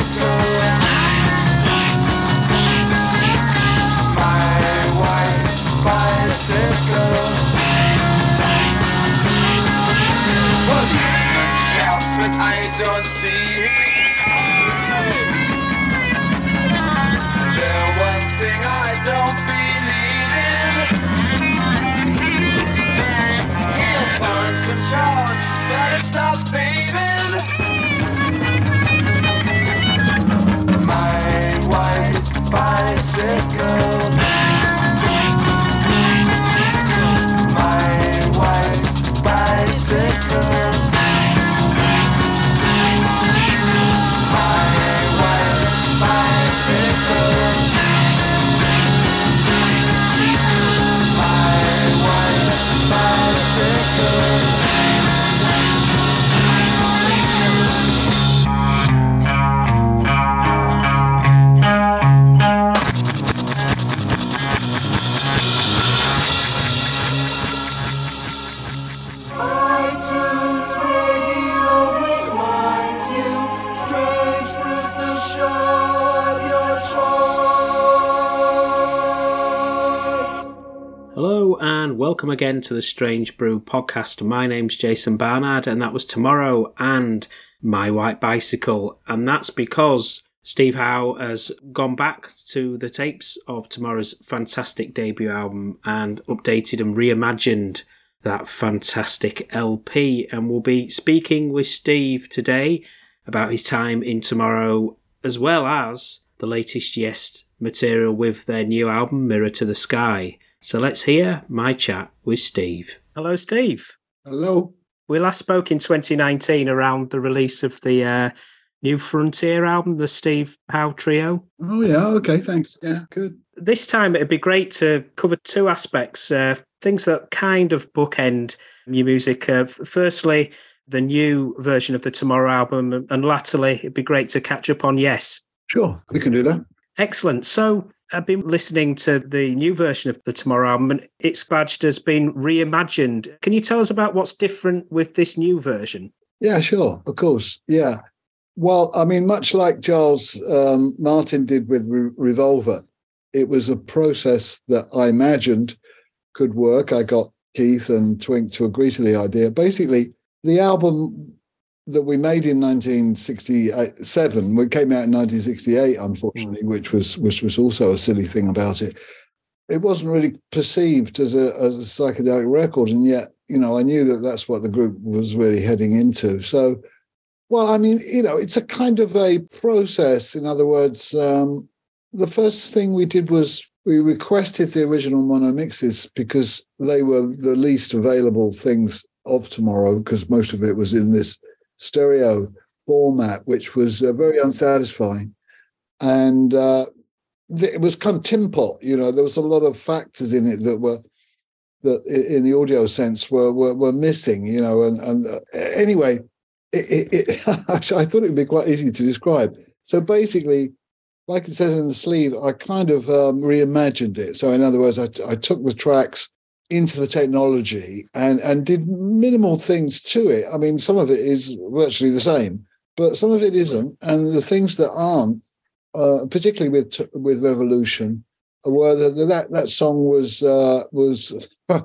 [0.00, 0.40] bicycle.
[0.40, 0.49] My
[82.20, 84.20] welcome again to the Strange Brew podcast.
[84.20, 87.26] My name's Jason Barnard and that was Tomorrow and
[87.62, 89.00] My White Bicycle.
[89.06, 95.30] And that's because Steve Howe has gone back to the tapes of Tomorrow's fantastic debut
[95.30, 97.84] album and updated and reimagined
[98.20, 100.28] that fantastic LP.
[100.30, 102.84] And we'll be speaking with Steve today
[103.26, 108.90] about his time in Tomorrow as well as the latest Yes material with their new
[108.90, 110.36] album Mirror to the Sky.
[110.62, 113.00] So let's hear my chat with Steve.
[113.14, 113.96] Hello, Steve.
[114.26, 114.74] Hello.
[115.08, 118.30] We last spoke in 2019 around the release of the uh,
[118.82, 121.44] new Frontier album, the Steve Howe Trio.
[121.62, 122.06] Oh yeah.
[122.06, 122.40] Okay.
[122.40, 122.76] Thanks.
[122.82, 123.04] Yeah.
[123.10, 123.38] Good.
[123.56, 128.56] This time it'd be great to cover two aspects, uh, things that kind of bookend
[128.86, 129.48] your music.
[129.48, 130.52] Uh, firstly,
[130.86, 134.84] the new version of the Tomorrow album, and latterly, it'd be great to catch up
[134.84, 135.40] on Yes.
[135.68, 136.00] Sure.
[136.10, 136.64] We can do that.
[136.98, 137.46] Excellent.
[137.46, 141.84] So I've been listening to the new version of the Tomorrow album, and it's badged
[141.84, 143.40] as being reimagined.
[143.40, 146.12] Can you tell us about what's different with this new version?
[146.40, 146.60] Yeah.
[146.60, 147.02] Sure.
[147.06, 147.60] Of course.
[147.68, 147.98] Yeah.
[148.56, 152.82] Well, I mean, much like Giles um, Martin did with Re- Revolver,
[153.32, 155.76] it was a process that I imagined
[156.34, 156.92] could work.
[156.92, 159.50] I got Keith and Twink to agree to the idea.
[159.50, 160.12] Basically,
[160.44, 161.32] the album
[161.92, 167.58] that we made in 1967, we came out in 1968, unfortunately, which was which was
[167.58, 168.96] also a silly thing about it.
[169.68, 173.82] It wasn't really perceived as a as a psychedelic record, and yet, you know, I
[173.82, 176.42] knew that that's what the group was really heading into.
[176.42, 176.82] So,
[177.48, 180.34] well, I mean, you know, it's a kind of a process.
[180.34, 181.68] In other words, um,
[182.12, 187.22] the first thing we did was we requested the original mono mixes because they were
[187.22, 191.38] the least available things of tomorrow because most of it was in this
[191.80, 192.52] stereo
[192.86, 195.34] format, which was uh, very unsatisfying.
[196.00, 196.86] And uh,
[197.48, 200.46] it was kind of tin pot, you know, there was a lot of factors in
[200.46, 201.00] it that were
[201.82, 204.82] that in the audio sense were were, were missing, you know.
[204.82, 206.20] And, and uh, anyway,
[206.72, 209.56] it, it, it I thought it would be quite easy to describe.
[209.82, 210.72] So basically,
[211.26, 214.36] like it says in the sleeve, I kind of um, reimagined it.
[214.36, 216.28] So in other words, I, I took the tracks
[216.70, 220.46] into the technology and and did minimal things to it.
[220.52, 222.64] I mean, some of it is virtually the same,
[222.96, 223.98] but some of it isn't.
[224.02, 225.42] And the things that aren't,
[225.94, 228.24] uh, particularly with with Revolution,
[228.64, 231.48] were that that that song was uh, was.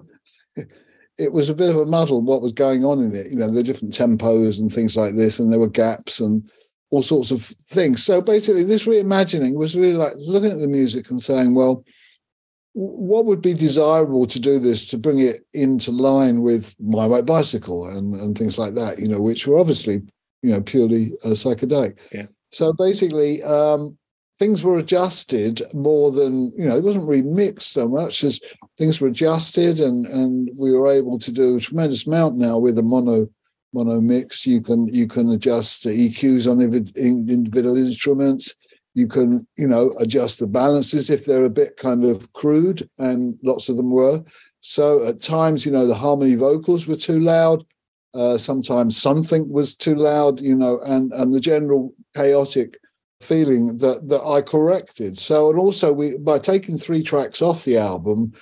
[1.18, 3.28] It was a bit of a muddle what was going on in it.
[3.32, 6.44] You know, the different tempos and things like this, and there were gaps and
[6.90, 8.04] all sorts of things.
[8.04, 11.86] So basically, this reimagining was really like looking at the music and saying, well,
[12.75, 17.25] what would be desirable to do this to bring it into line with my white
[17.25, 20.01] bicycle and, and things like that you know which were obviously
[20.42, 21.98] you know purely uh, psychedelic.
[22.12, 22.25] Yeah.
[22.51, 23.98] so basically um
[24.38, 28.42] things were adjusted more than you know it wasn't remixed so much as
[28.77, 32.77] things were adjusted and and we were able to do a tremendous amount now with
[32.77, 33.27] a mono
[33.74, 34.45] mono mix.
[34.45, 38.54] You can you can adjust the eqs on individ- individual instruments
[38.96, 43.38] you can you know adjust the balances if they're a bit kind of crude and
[43.44, 44.24] lots of them were
[44.62, 47.64] so at times you know the harmony vocals were too loud
[48.16, 52.78] uh, sometimes something was too loud you know and and the general chaotic
[53.22, 55.18] feeling that that I corrected.
[55.18, 58.34] So and also we by taking three tracks off the album,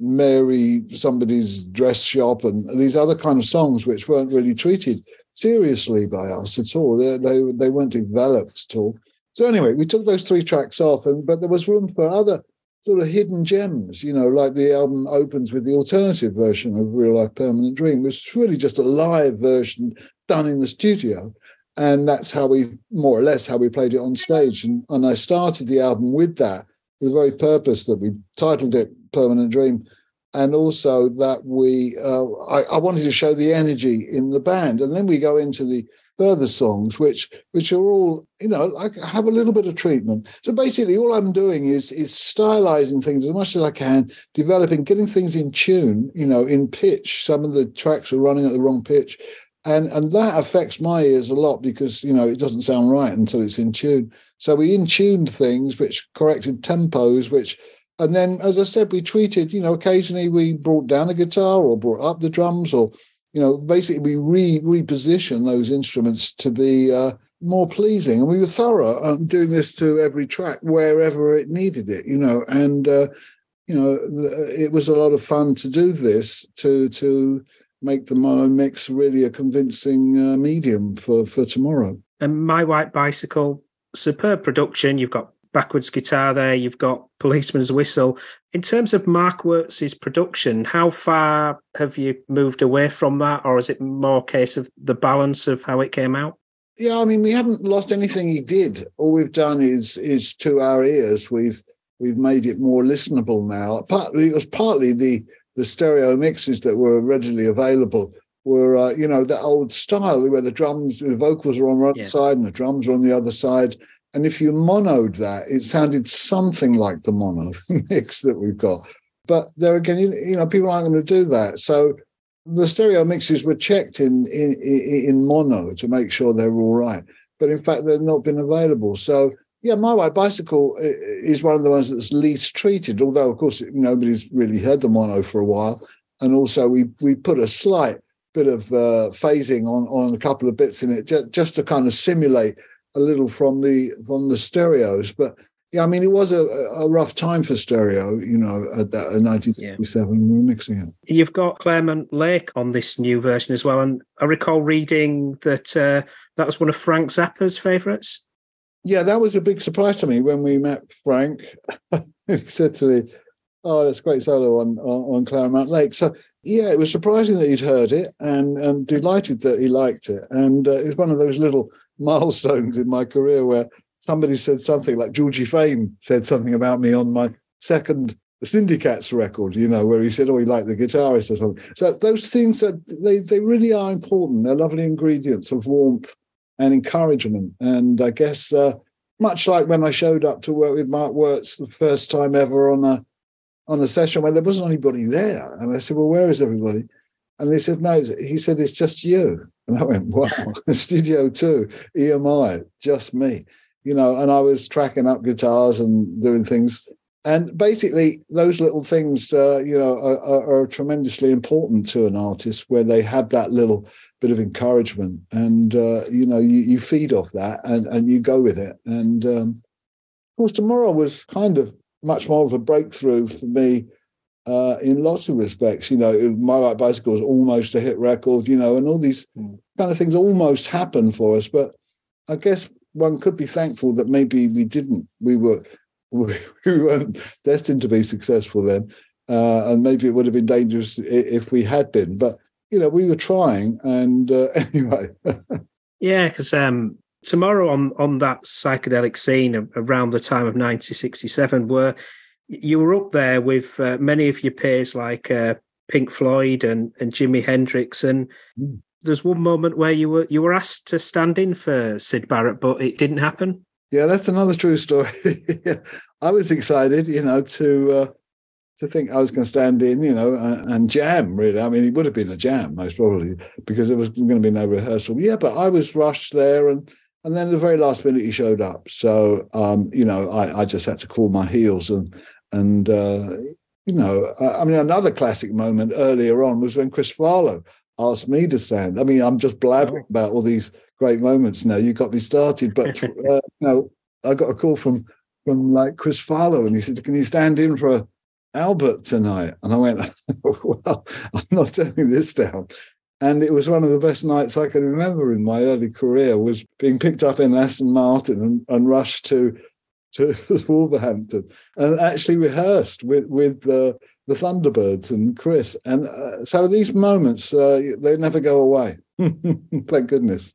[0.00, 6.06] Mary, somebody's dress shop, and these other kind of songs which weren't really treated seriously
[6.06, 6.96] by us at all.
[6.96, 8.98] They they, they weren't developed at all.
[9.34, 12.42] So anyway, we took those three tracks off, and but there was room for other
[12.84, 16.92] sort of hidden gems, you know, like the album opens with the alternative version of
[16.92, 19.94] Real Life Permanent Dream, which is really just a live version
[20.26, 21.32] done in the studio.
[21.76, 24.64] And that's how we more or less how we played it on stage.
[24.64, 26.66] And, and i started the album with that
[27.00, 29.84] the very purpose that we titled it permanent dream.
[30.34, 34.80] And also that we uh, I, I wanted to show the energy in the band.
[34.80, 35.86] And then we go into the
[36.18, 40.28] further songs which which are all you know like have a little bit of treatment.
[40.44, 44.84] So basically all i'm doing is is stylizing things as much as i can developing
[44.84, 47.24] getting things in tune you know in pitch.
[47.24, 49.18] Some of the tracks are running at the wrong pitch.
[49.64, 53.12] And and that affects my ears a lot because you know it doesn't sound right
[53.12, 54.12] until it's in tune.
[54.38, 57.58] So we in tuned things which corrected tempos which
[57.98, 61.60] and then as i said we treated you know occasionally we brought down a guitar
[61.62, 62.90] or brought up the drums or
[63.32, 68.38] you know basically we re reposition those instruments to be uh, more pleasing and we
[68.38, 72.88] were thorough um, doing this to every track wherever it needed it you know and
[72.88, 73.08] uh,
[73.66, 73.98] you know
[74.48, 77.44] it was a lot of fun to do this to to
[77.82, 81.98] make the mono mix really a convincing uh, medium for for tomorrow.
[82.20, 83.62] And My White Bicycle,
[83.94, 84.98] superb production.
[84.98, 86.54] You've got backwards guitar there.
[86.54, 88.18] You've got policeman's whistle.
[88.52, 93.58] In terms of Mark Wirtz's production, how far have you moved away from that, or
[93.58, 96.38] is it more a case of the balance of how it came out?
[96.78, 98.86] Yeah, I mean, we haven't lost anything he did.
[98.96, 101.30] All we've done is is to our ears.
[101.30, 101.62] We've
[101.98, 103.82] we've made it more listenable now.
[103.88, 105.24] Partly it was partly the
[105.56, 110.40] the stereo mixes that were readily available were, uh, you know, the old style where
[110.40, 112.02] the drums, the vocals are on one Yeah.
[112.04, 113.76] side and the drums are on the other side.
[114.14, 117.52] And if you monoed that, it sounded something like the mono
[117.90, 118.86] mix that we've got.
[119.26, 121.58] But there again, you, know, people aren't going to do that.
[121.58, 121.94] So
[122.44, 126.74] the stereo mixes were checked in, in in mono to make sure they were all
[126.74, 127.04] right.
[127.38, 128.96] But in fact, they've not been available.
[128.96, 133.00] So yeah, my white bicycle is one of the ones that's least treated.
[133.00, 135.86] Although, of course, nobody's really heard the mono for a while,
[136.20, 137.98] and also we we put a slight
[138.34, 141.62] bit of uh, phasing on on a couple of bits in it just, just to
[141.62, 142.56] kind of simulate
[142.94, 145.12] a little from the from the stereos.
[145.12, 145.36] But
[145.72, 149.06] yeah, I mean, it was a, a rough time for stereo, you know, at that
[149.06, 150.88] uh, 1967 when we were mixing it.
[151.04, 155.74] You've got Claremont Lake on this new version as well, and I recall reading that
[155.74, 156.06] uh,
[156.36, 158.26] that was one of Frank Zappa's favourites.
[158.84, 161.42] Yeah, that was a big surprise to me when we met Frank.
[162.26, 163.12] he said to me,
[163.64, 167.38] "Oh, that's a great solo on on, on Claremont Lake." So yeah, it was surprising
[167.38, 170.24] that he'd heard it, and and delighted that he liked it.
[170.30, 173.68] And uh, it's one of those little milestones in my career where
[174.00, 177.30] somebody said something like Georgie Fame said something about me on my
[177.60, 181.62] second Syndicats record, you know, where he said, "Oh, he liked the guitarist" or something.
[181.76, 184.44] So those things are they they really are important.
[184.44, 186.14] They're lovely ingredients of warmth
[186.58, 187.52] and encouragement.
[187.60, 188.72] And I guess uh,
[189.20, 192.72] much like when I showed up to work with Mark Wirtz the first time ever
[192.72, 193.04] on a
[193.68, 196.84] on a session where there wasn't anybody there, and I said, "Well, where is everybody?"
[197.42, 200.28] And they said, "No." He said, "It's just you." And I went, "Wow,
[200.70, 201.68] Studio Two,
[201.98, 203.44] EMI, just me."
[203.82, 206.86] You know, and I was tracking up guitars and doing things.
[207.24, 212.14] And basically, those little things, uh, you know, are, are, are tremendously important to an
[212.14, 213.88] artist, where they have that little
[214.20, 218.20] bit of encouragement, and uh, you know, you, you feed off that, and and you
[218.20, 218.76] go with it.
[218.86, 219.62] And um,
[220.30, 223.86] of course, tomorrow was kind of much more of a breakthrough for me
[224.46, 225.90] uh, in lots of respects.
[225.90, 229.26] You know, My White Bicycle was almost a hit record, you know, and all these
[229.38, 229.58] Mm.
[229.78, 231.48] kind of things almost happened for us.
[231.48, 231.74] But
[232.28, 235.08] I guess one could be thankful that maybe we didn't.
[235.20, 235.62] We were
[236.10, 236.34] we
[236.66, 238.90] weren't destined to be successful then,
[239.30, 242.18] uh, and maybe it would have been dangerous if we had been.
[242.18, 242.38] But
[242.70, 245.08] you know, we were trying, and uh, anyway,
[246.00, 251.94] Yeah, because um, tomorrow on on that psychedelic scene around the time of 1967 were
[252.60, 255.54] you were up there with uh, many of your peers like uh,
[255.88, 258.04] Pink Floyd and, and Jimi Hendrix.
[258.04, 258.28] And
[258.60, 258.80] Mm.
[259.02, 262.60] there's one moment where you were you were asked to stand in for Syd Barrett,
[262.60, 263.64] but it didn't happen.
[263.90, 265.10] Yeah, that's another true story.
[266.22, 268.06] I was excited, you know, to uh,
[268.78, 271.36] to think I was going to stand in, you know, and, and jam.
[271.36, 274.28] Really, I mean, it would have been a jam most probably because there was going
[274.28, 275.20] to be no rehearsal.
[275.20, 276.90] Yeah, but I was rushed there, and
[277.24, 278.88] and then the very last minute he showed up.
[278.88, 282.14] So, um, you know, I, I just had to cool my heels and
[282.52, 283.36] and uh,
[283.86, 287.64] you know, I, I mean, another classic moment earlier on was when Chris Farlowe
[287.98, 288.98] asked me to stand.
[288.98, 291.76] I mean, I'm just blabbering about all these great moments now.
[291.76, 293.90] You got me started, but uh, you know,
[294.24, 295.04] I got a call from
[295.44, 298.06] from like Chris Farlowe, and he said, "Can you stand in for
[298.54, 300.10] Albert tonight?" And I went,
[300.42, 302.68] "Well, I'm not turning this down."
[303.20, 306.36] And it was one of the best nights I can remember in my early career.
[306.36, 309.56] Was being picked up in Aston Martin and, and rushed to
[310.12, 310.34] to
[310.68, 313.94] Wolverhampton and actually rehearsed with with uh,
[314.26, 315.76] the Thunderbirds and Chris.
[315.84, 318.98] And uh, so these moments uh, they never go away.
[319.18, 320.54] Thank goodness.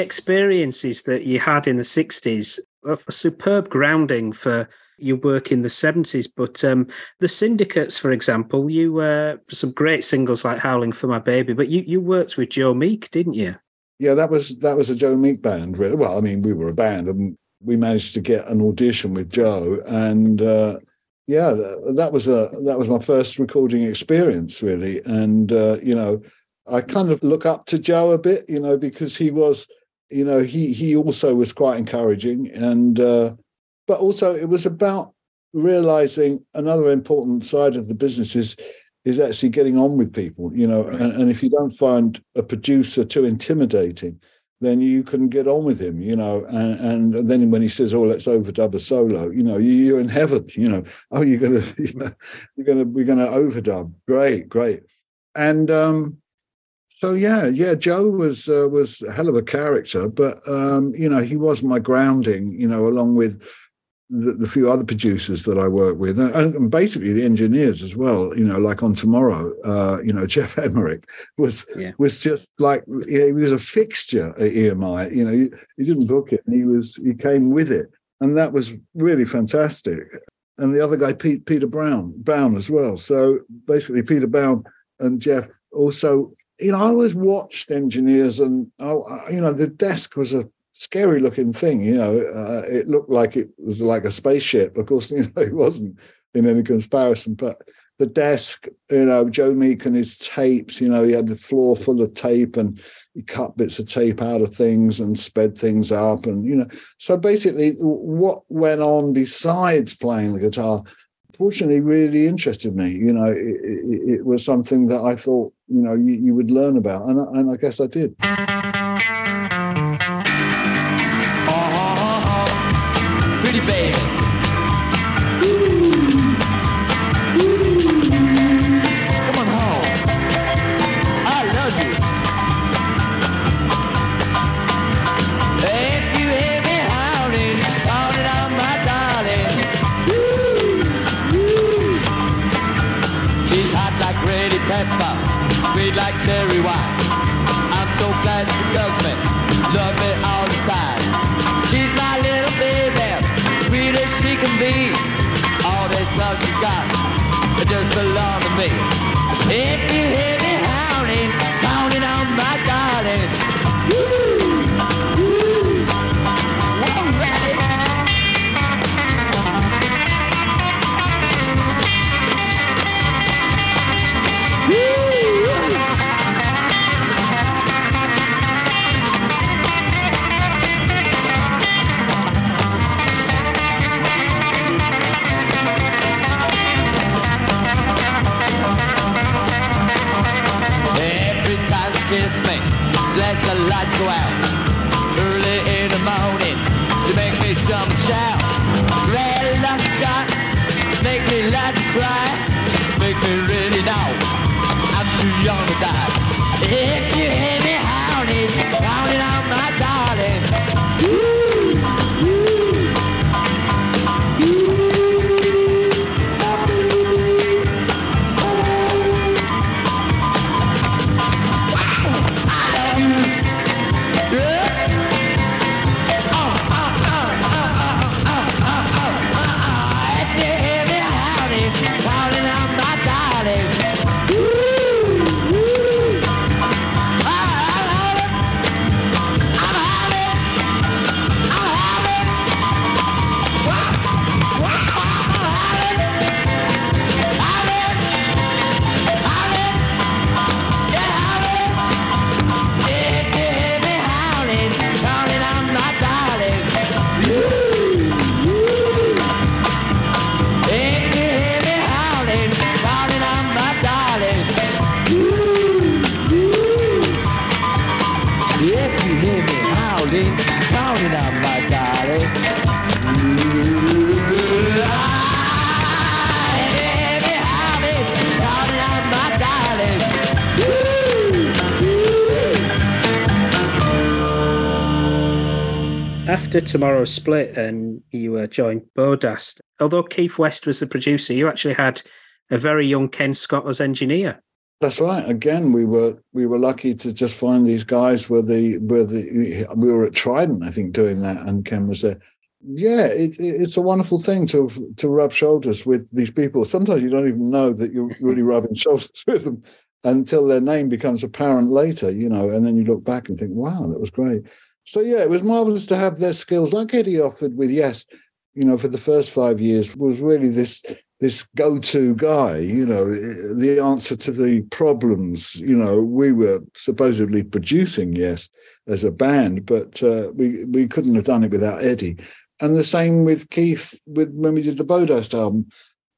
[0.00, 5.62] Experiences that you had in the 60s are a superb grounding for your work in
[5.62, 6.28] the 70s.
[6.34, 6.86] But um,
[7.20, 11.68] the Syndicats, for example, you uh, some great singles like Howling for My Baby, but
[11.68, 13.56] you, you worked with Joe Meek, didn't you?
[13.98, 15.76] Yeah, that was that was a Joe Meek band.
[15.76, 15.96] Really.
[15.96, 19.28] Well, I mean, we were a band, and we managed to get an audition with
[19.28, 20.78] Joe, and uh,
[21.26, 25.02] yeah, that, that was a that was my first recording experience, really.
[25.04, 26.22] And uh, you know,
[26.66, 29.66] I kind of look up to Joe a bit, you know, because he was,
[30.10, 33.34] you know, he he also was quite encouraging, and uh,
[33.86, 35.14] but also it was about
[35.52, 38.56] realizing another important side of the business is
[39.04, 42.42] is actually getting on with people, you know, and, and if you don't find a
[42.42, 44.20] producer too intimidating,
[44.60, 47.94] then you can get on with him, you know, and, and then when he says,
[47.94, 50.84] "Oh, let's overdub a solo," you know, you, you're in heaven, you know.
[51.10, 52.12] Oh, you're gonna, you know,
[52.56, 53.92] you're gonna, we're gonna overdub.
[54.06, 54.82] Great, great.
[55.34, 56.19] And um,
[57.00, 61.08] so yeah, yeah, Joe was uh, was a hell of a character, but um, you
[61.08, 62.50] know he was my grounding.
[62.50, 63.42] You know, along with
[64.10, 67.96] the, the few other producers that I work with, and, and, basically the engineers as
[67.96, 68.36] well.
[68.36, 71.92] You know, like on Tomorrow, uh, you know, Geoff Emerick was Yeah.
[71.96, 75.16] was just like yeah, he was a fixture at EMI.
[75.16, 77.90] You know, he, he didn't book it, and he was he came with it,
[78.20, 80.02] and that was really fantastic.
[80.58, 82.98] And the other guy, Pete, Peter Brown, Brown as well.
[82.98, 84.64] So basically, Peter Brown
[84.98, 86.34] and Jeff also.
[86.60, 90.48] You know, I always watched engineers, and oh, I- you know, the desk was a
[90.72, 91.82] scary looking thing.
[91.84, 94.76] You know, uh, it looked like it was like a spaceship.
[94.76, 95.98] Of course, you know, it wasn't
[96.34, 97.34] in any comparison.
[97.34, 97.62] But
[97.98, 100.80] the desk, you know, Joe Meek and his tapes.
[100.80, 102.80] You know, he had the floor full of tape, and
[103.14, 106.66] he cut bits of tape out of things and sped things up, and you know.
[106.98, 110.82] So basically, what went on besides playing the guitar
[111.40, 112.90] fortunately really interested me.
[112.90, 116.50] You know, it, it, it was something that I thought, you know, you, you would
[116.50, 118.14] learn about, and, and I guess I did.
[157.90, 158.39] Belong
[194.10, 194.39] the
[286.70, 291.74] tomorrow's split and you uh, joined Bodast, although Keith West was the producer, you actually
[291.74, 292.00] had
[292.50, 294.40] a very young Ken Scott as engineer.
[294.80, 295.28] That's right.
[295.28, 298.30] Again, we were we were lucky to just find these guys.
[298.30, 302.00] Were the were the we were at Trident, I think, doing that, and Ken was
[302.00, 302.18] there.
[302.62, 306.64] Yeah, it, it, it's a wonderful thing to to rub shoulders with these people.
[306.64, 309.62] Sometimes you don't even know that you're really rubbing shoulders with them
[310.04, 313.52] until their name becomes apparent later, you know, and then you look back and think,
[313.52, 314.44] "Wow, that was great."
[314.90, 318.04] So yeah, it was marvelous to have their skills, like Eddy Offord with Yes.
[318.54, 320.82] You know, for the first five years, was really this
[321.20, 323.04] this go-to guy, you know,
[323.54, 325.60] the answer to the problems.
[325.60, 328.48] You know, we were supposedly producing, yes,
[328.88, 332.16] as a band, but uh, we we couldn't have done it without Eddie.
[332.60, 335.68] And the same with Keith with when we did the Bodast album.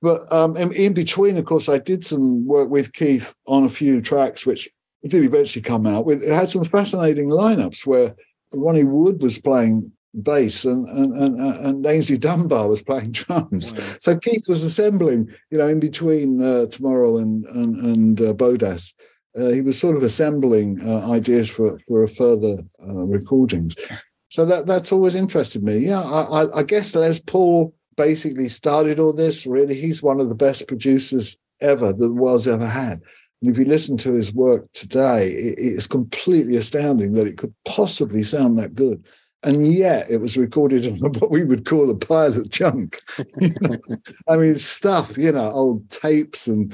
[0.00, 3.68] But um, in, in between, of course, I did some work with Keith on a
[3.68, 4.66] few tracks, which
[5.06, 6.06] did eventually come out.
[6.06, 8.14] With it had some fascinating lineups where
[8.54, 13.72] Ronnie Wood was playing bass and and and, and Aynsley Dunbar was playing drums.
[13.72, 13.96] Wow.
[14.00, 18.94] So Keith was assembling, you know, in between uh, Tomorrow and and and uh, Bodast,
[19.34, 23.74] Uh, he was sort of assembling uh, ideas for for a further uh, recordings.
[24.28, 25.78] So that that's always interested me.
[25.78, 29.46] Yeah, I, I, I guess Les Paul basically started all this.
[29.46, 33.00] Really, he's one of the best producers ever that the world's ever had.
[33.42, 37.52] And if you listen to his work today, it, it's completely astounding that it could
[37.64, 39.04] possibly sound that good.
[39.44, 43.00] And yet it was recorded on what we would call a pile of junk.
[44.28, 46.72] I mean, stuff, you know, old tapes and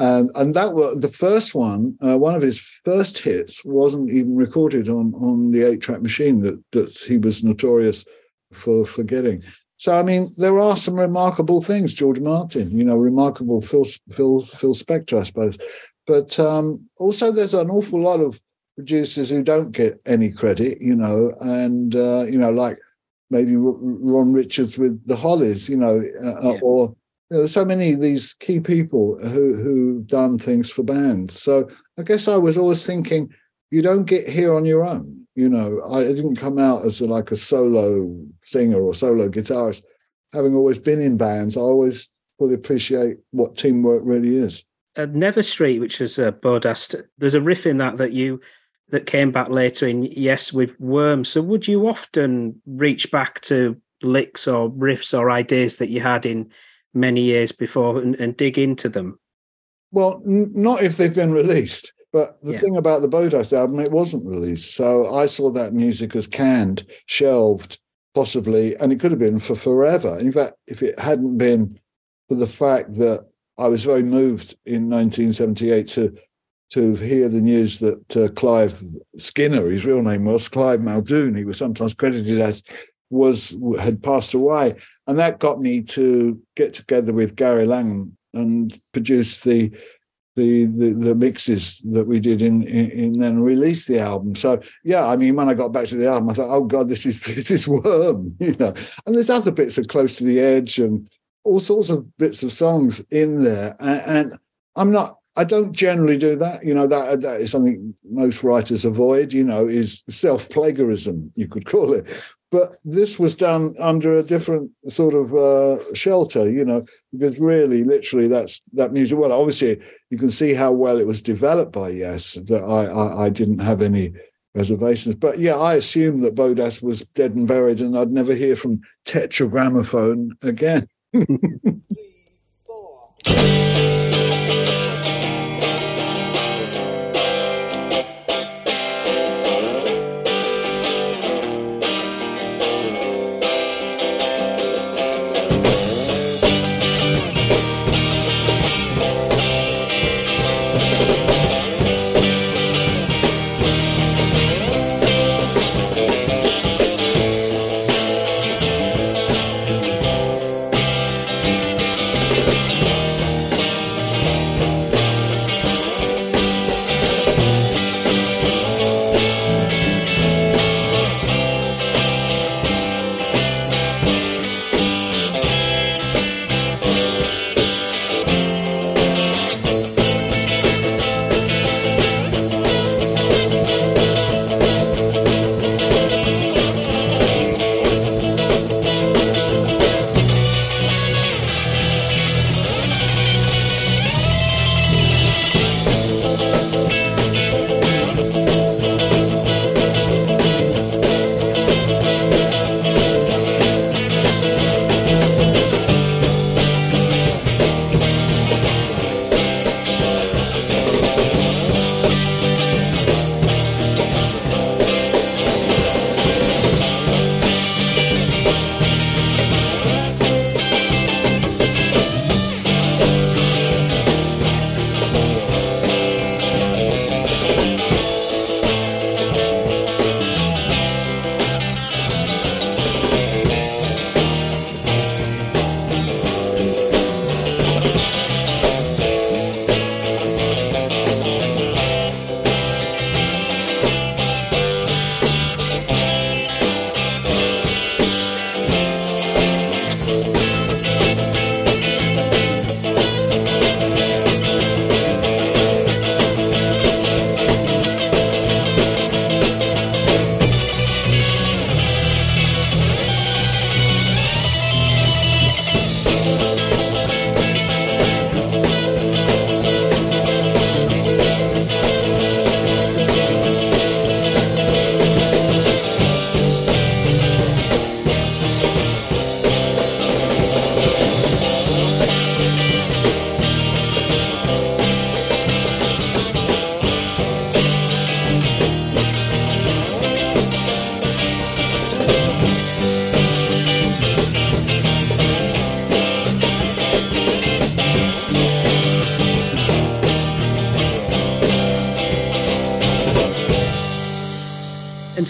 [0.00, 1.96] and and that was the first one.
[2.02, 6.40] Uh, one of his first hits wasn't even recorded on on the eight track machine
[6.40, 8.04] that that he was notorious
[8.52, 9.42] for forgetting.
[9.76, 11.94] So I mean, there are some remarkable things.
[11.94, 15.58] George Martin, you know, remarkable Phil Phil Phil Spector, I suppose.
[16.10, 18.40] But um, also, there's an awful lot of
[18.74, 22.78] producers who don't get any credit, you know, and uh, you know, like
[23.30, 26.58] maybe Ron Richards with the Hollies, you know, uh, yeah.
[26.62, 26.96] or
[27.30, 31.40] there's so many of these key people who who've done things for bands.
[31.40, 33.32] So I guess I was always thinking,
[33.70, 35.28] you don't get here on your own.
[35.36, 39.84] You know, I didn't come out as a, like a solo singer or solo guitarist.
[40.32, 44.64] Having always been in bands, I always fully appreciate what teamwork really is.
[44.96, 48.40] Uh, Nether Street, which is a Bodast, there's a riff in that that you
[48.88, 51.28] that came back later in Yes with Worms.
[51.28, 56.26] So would you often reach back to licks or riffs or ideas that you had
[56.26, 56.50] in
[56.92, 59.18] many years before and, and dig into them?
[59.92, 61.92] Well, n- not if they've been released.
[62.12, 62.58] But the yeah.
[62.58, 64.74] thing about the Bodast album, it wasn't released.
[64.74, 67.80] So I saw that music as canned, shelved,
[68.14, 70.18] possibly, and it could have been for forever.
[70.18, 71.78] In fact, if it hadn't been
[72.28, 73.28] for the fact that
[73.60, 76.14] I was very moved in 1978 to
[76.70, 78.82] to hear the news that uh, Clive
[79.18, 82.62] Skinner, his real name was Clive Muldoon, he was sometimes credited as,
[83.10, 84.76] was had passed away,
[85.08, 89.70] and that got me to get together with Gary Lang and produce the
[90.36, 94.36] the, the, the mixes that we did in, in, in then release the album.
[94.36, 96.88] So yeah, I mean, when I got back to the album, I thought, oh god,
[96.88, 98.72] this is this is Würm, you know.
[99.04, 101.08] And there's other bits of close to the edge and
[101.44, 103.74] all sorts of bits of songs in there.
[103.80, 104.38] And, and
[104.76, 105.16] I'm not.
[105.36, 106.64] I don't generally do that.
[106.64, 109.32] You know that that is something most writers avoid.
[109.32, 111.32] You know, is self plagiarism.
[111.36, 112.06] You could call it
[112.50, 117.84] but this was done under a different sort of uh, shelter, you know, because really,
[117.84, 119.18] literally, that's that music.
[119.18, 122.34] Well, obviously, you can see how well it was developed by Yes.
[122.46, 124.12] That I, I, I didn't have any
[124.54, 128.56] reservations, but yeah, I assumed that Bodast was dead and buried, and I'd never hear
[128.56, 130.88] from Tetragrammaton again.
[131.12, 131.82] 嗯哼哼哼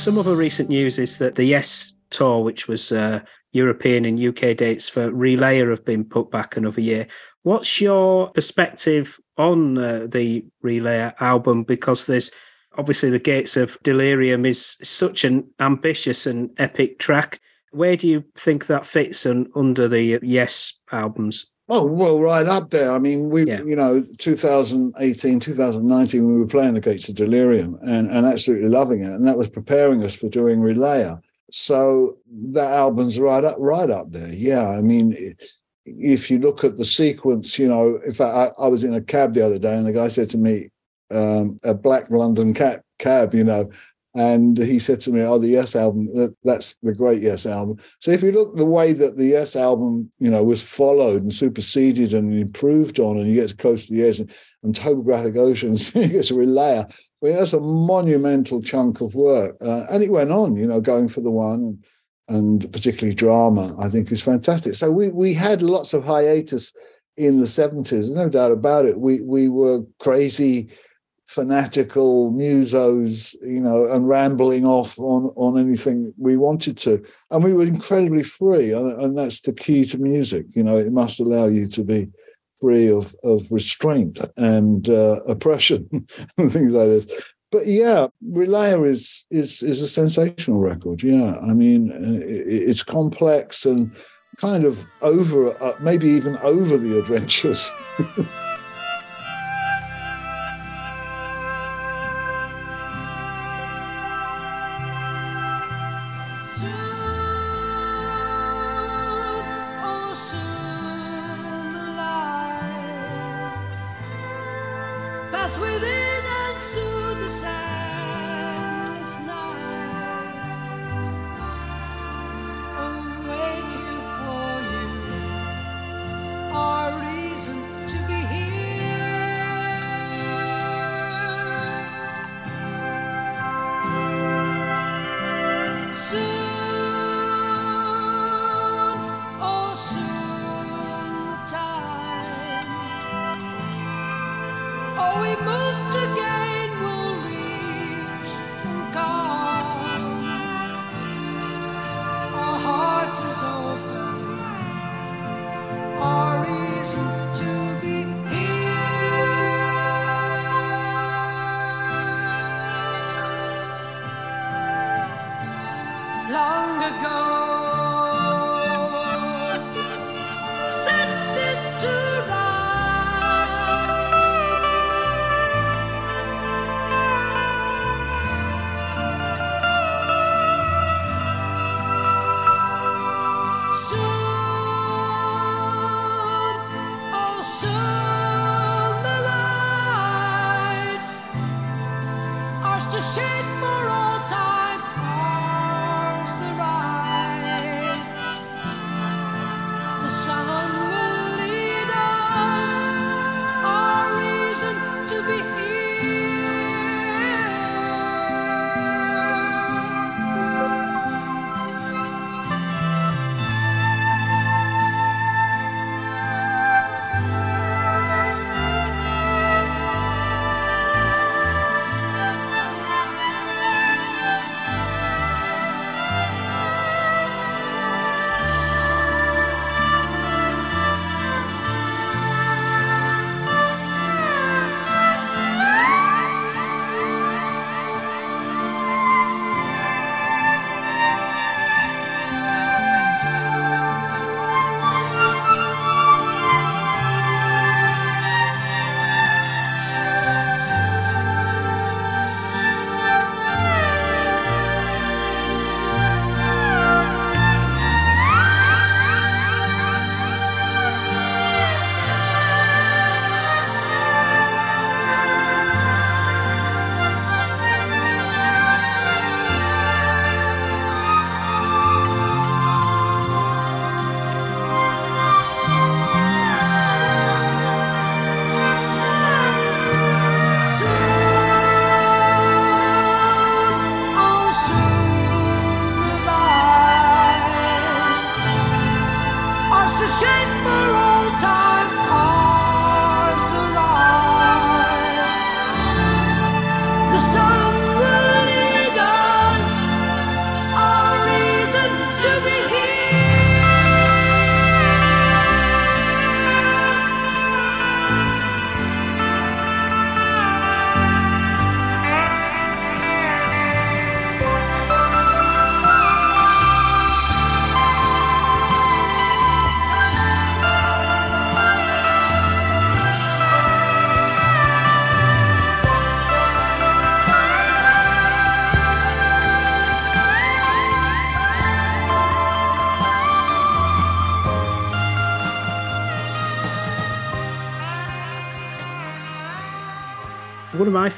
[0.00, 3.20] some other recent news is that the Yes tour, which was uh,
[3.52, 7.06] European and UK dates for Relayer, have been put back another year.
[7.42, 11.64] What's your perspective on uh, the Relayer album?
[11.64, 12.30] Because there's
[12.78, 17.38] obviously the Gates of Delirium is such an ambitious and epic track.
[17.70, 21.50] Where do you think that fits on, under the Yes albums?
[21.72, 22.90] Oh well, right up there.
[22.90, 23.62] I mean, we, Yeah.
[23.62, 29.04] you know, 2018, 2019, we were playing the Gates of Delirium and, and absolutely loving
[29.04, 31.20] it, and that was preparing us for doing Relayer.
[31.52, 32.18] So
[32.52, 34.32] that album's right up, right up there.
[34.34, 35.14] Yeah, I mean,
[35.86, 39.00] if you look at the sequence, you know, in fact, I, I was in a
[39.00, 40.70] cab the other day, and the guy said to me,
[41.12, 43.70] um, "A black London cab, cab, you know."
[44.14, 47.76] And he said to me, "Oh, the Yes album, that, that's the great Yes album."
[48.00, 51.32] So if you look the way that the Yes album, you know, was followed and
[51.32, 54.30] superseded and improved on, and you get Close to the Edge and,
[54.64, 56.90] and Topographic Oceans, you get to Relayer.
[56.90, 60.80] I mean, that's a monumental chunk of work, uh, and it went on, you know,
[60.80, 61.78] going for the one,
[62.28, 63.76] and, and particularly drama.
[63.78, 64.74] I think is fantastic.
[64.74, 66.72] So we we had lots of hiatus
[67.16, 68.98] in the seventies, no doubt about it.
[68.98, 70.70] We we were crazy
[71.30, 77.54] fanatical musos, you know, and rambling off on on anything we wanted to, and we
[77.54, 80.44] were incredibly free, and, and that's the key to music.
[80.54, 82.08] You know, it must allow you to be
[82.60, 85.88] free of of restraint and uh, oppression
[86.36, 87.06] and things like this.
[87.52, 91.00] But yeah, Relayer is is is a sensational record.
[91.00, 93.92] Yeah, I mean, uh, it, it's complex and
[94.36, 98.28] kind of over, uh, maybe even overly the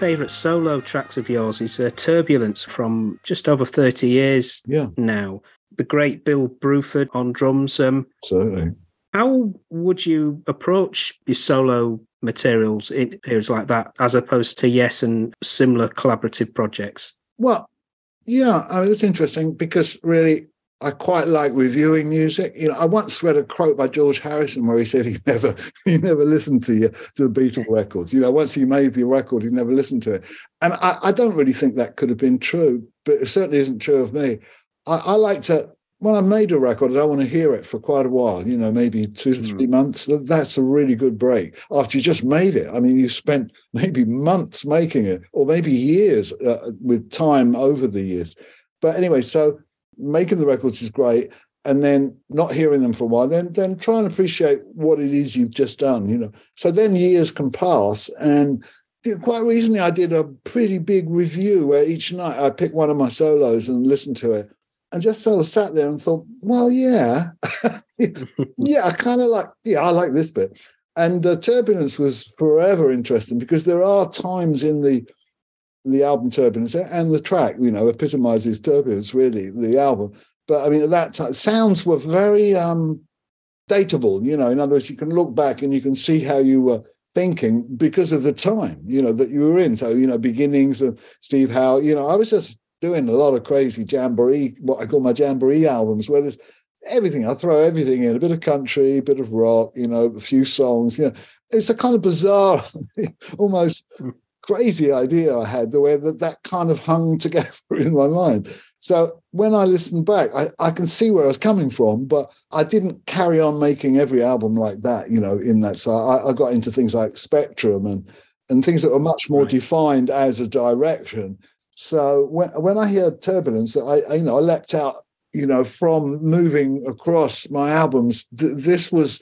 [0.03, 5.43] favourite solo tracks of yours is uh, Turbulence from just over 30 years Yeah, now.
[5.77, 7.79] The great Bill Bruford on drums.
[7.79, 8.73] Um, certainly.
[9.13, 15.05] how would you approach your solo materials in periods like that, as opposed to Yes
[15.05, 17.15] and similar collaborative projects?
[17.39, 17.71] Well,
[18.25, 20.49] yeah, I mean, it's interesting because really
[20.83, 22.53] I quite like reviewing music.
[22.57, 25.55] You know, I once read a quote by George Harrison where he said he never
[25.85, 28.13] he never listened to you to the Beatles records.
[28.13, 30.25] You know, once he made the record, he never listened to it.
[30.61, 33.79] And I, I don't really think that could have been true, but it certainly isn't
[33.79, 34.39] true of me.
[34.87, 35.71] I, I like to
[36.03, 38.59] when I made a record, I want to hear it for quite a while, you
[38.59, 40.07] know, maybe two to three months.
[40.07, 42.69] Th- That's a really good break after you just made it.
[42.75, 47.87] I mean, you spent maybe months making it, or maybe years uh, with time over
[47.87, 48.35] the years.
[48.81, 49.61] But anyway, so
[49.99, 51.31] making the records is great.
[51.65, 55.15] And then not hearing them for a while, then then try and appreciate what it
[55.15, 56.33] is you've just done, you know.
[56.57, 58.65] So then years can pass, and
[59.21, 62.97] quite recently I did a pretty big review where each night I picked one of
[62.97, 64.51] my solos and listened to it,
[64.91, 67.31] and just sort of sat there and thought, well, yeah,
[67.99, 70.59] yeah, I kind of like, yeah, I like this bit.
[70.97, 75.07] And uh, Turbulence was forever interesting because there are times in the
[75.85, 80.13] the album Turbulence and the track, you know, epitomizes Turbulence, really, the album.
[80.47, 83.01] But I mean, at that time, sounds were very um,
[83.69, 84.49] dateable, you know.
[84.51, 86.83] In other words, you can look back and you can see how you were
[87.15, 89.77] thinking because of the time, you know, that you were in.
[89.77, 93.35] So, you know, beginnings of Steve Howe, you know, I was just doing a lot
[93.35, 96.39] of crazy jamboree, what I call my jamboree albums, where there's
[96.89, 97.29] everything.
[97.29, 100.21] I throw everything in, a bit of country, a bit of rock, you know, a
[100.21, 100.99] few songs.
[100.99, 101.13] You know,
[101.51, 102.63] it's a kind of bizarre,
[103.39, 103.85] almost
[104.43, 108.55] crazy idea I had, the way that that kind of hung together in my mind.
[108.79, 112.33] So when I listen back, I, I can see where I was coming from, but
[112.51, 115.77] I didn't carry on making every album like that, you know, in that.
[115.79, 118.09] So I, I got into things like Spectrum and
[118.51, 119.51] and things that were much more Right.
[119.51, 121.39] defined as a direction.
[121.71, 125.65] So when when I hear Turbulence, I, I you know I leapt out, you know,
[125.65, 128.27] from moving across my albums.
[128.37, 129.21] Th- this was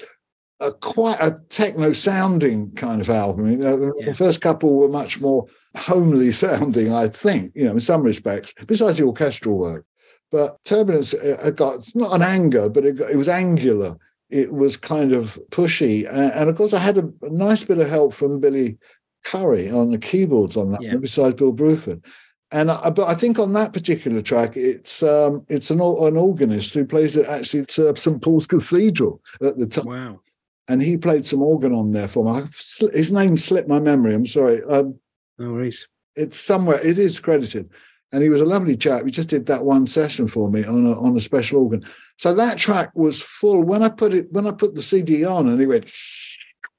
[0.61, 3.51] a quite a techno sounding kind of album.
[3.51, 4.07] You know, the, Yeah.
[4.09, 5.47] the first couple were much more
[5.77, 9.85] homely sounding, I think, you know, in some respects, besides the orchestral work.
[10.31, 13.97] But Turbulence uh, uh, got it's not an anger, but it, got, it was angular.
[14.29, 17.79] It was kind of pushy, and, and of course, I had a, a nice bit
[17.81, 18.79] of help from Billy
[19.25, 20.97] Currie on the keyboards on that, Yeah.
[20.97, 22.05] besides Bill Bruford.
[22.53, 26.75] And I, but I think on that particular track, it's um, it's an an organist
[26.75, 30.21] who plays it actually to St Paul's Cathedral at the time Wow.
[30.71, 32.49] And he played some organ on there for me.
[32.93, 34.15] His name slipped my memory.
[34.15, 34.63] I'm sorry.
[34.65, 34.99] Um,
[35.39, 35.89] No worries.
[36.17, 36.81] it's somewhere.
[36.87, 37.69] It is credited,
[38.13, 39.05] and he was a lovely chap.
[39.05, 41.83] He just did that one session for me on a on a special organ.
[42.19, 43.63] So that track was full.
[43.63, 45.91] When I put it, when I put the CD on, and he went,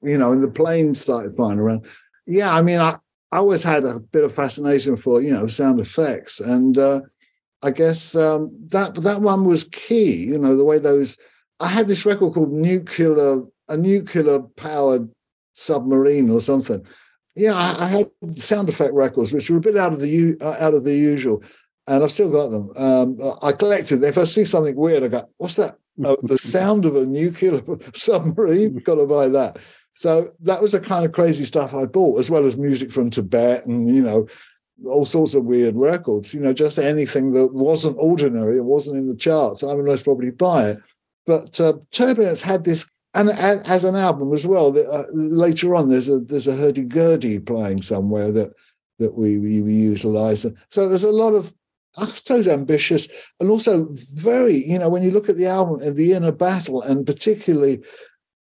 [0.02, 1.86] you know, and the plane started flying around.
[2.26, 2.94] Yeah, I mean, I,
[3.32, 7.00] I always had a bit of fascination for you know sound effects, and uh,
[7.62, 10.14] I guess um, that that one was key.
[10.32, 11.18] You know, the way those.
[11.60, 15.10] I had this record called Nuclear, a nuclear powered
[15.54, 16.84] submarine or something.
[17.34, 20.38] Yeah, I, I had sound effect records, which were a bit out of the u-
[20.40, 21.42] uh, out of the usual,
[21.86, 22.70] and I've still got them.
[22.76, 23.96] Um, I collected.
[24.00, 24.10] them.
[24.10, 25.76] If I see something weird, I go, "What's that?
[26.04, 27.60] Oh, the sound of a nuclear
[27.94, 28.78] submarine?
[28.78, 29.58] Got to buy that."
[29.94, 33.10] So that was the kind of crazy stuff I bought, as well as music from
[33.10, 34.26] Tibet and you know
[34.86, 36.34] all sorts of weird records.
[36.34, 39.62] You know, just anything that wasn't ordinary, it wasn't in the charts.
[39.62, 40.78] I would most probably buy it.
[41.26, 42.84] But uh, Turbulence had this,
[43.14, 44.76] and a- as an album as well.
[44.76, 48.52] Uh, later on, there's a there's a hurdy gurdy playing somewhere that
[48.98, 50.46] that we we, we utilize.
[50.70, 51.54] So there's a lot of
[51.96, 53.06] I ambitious
[53.38, 56.80] and also very, you know, when you look at the album and the inner battle,
[56.82, 57.82] and particularly,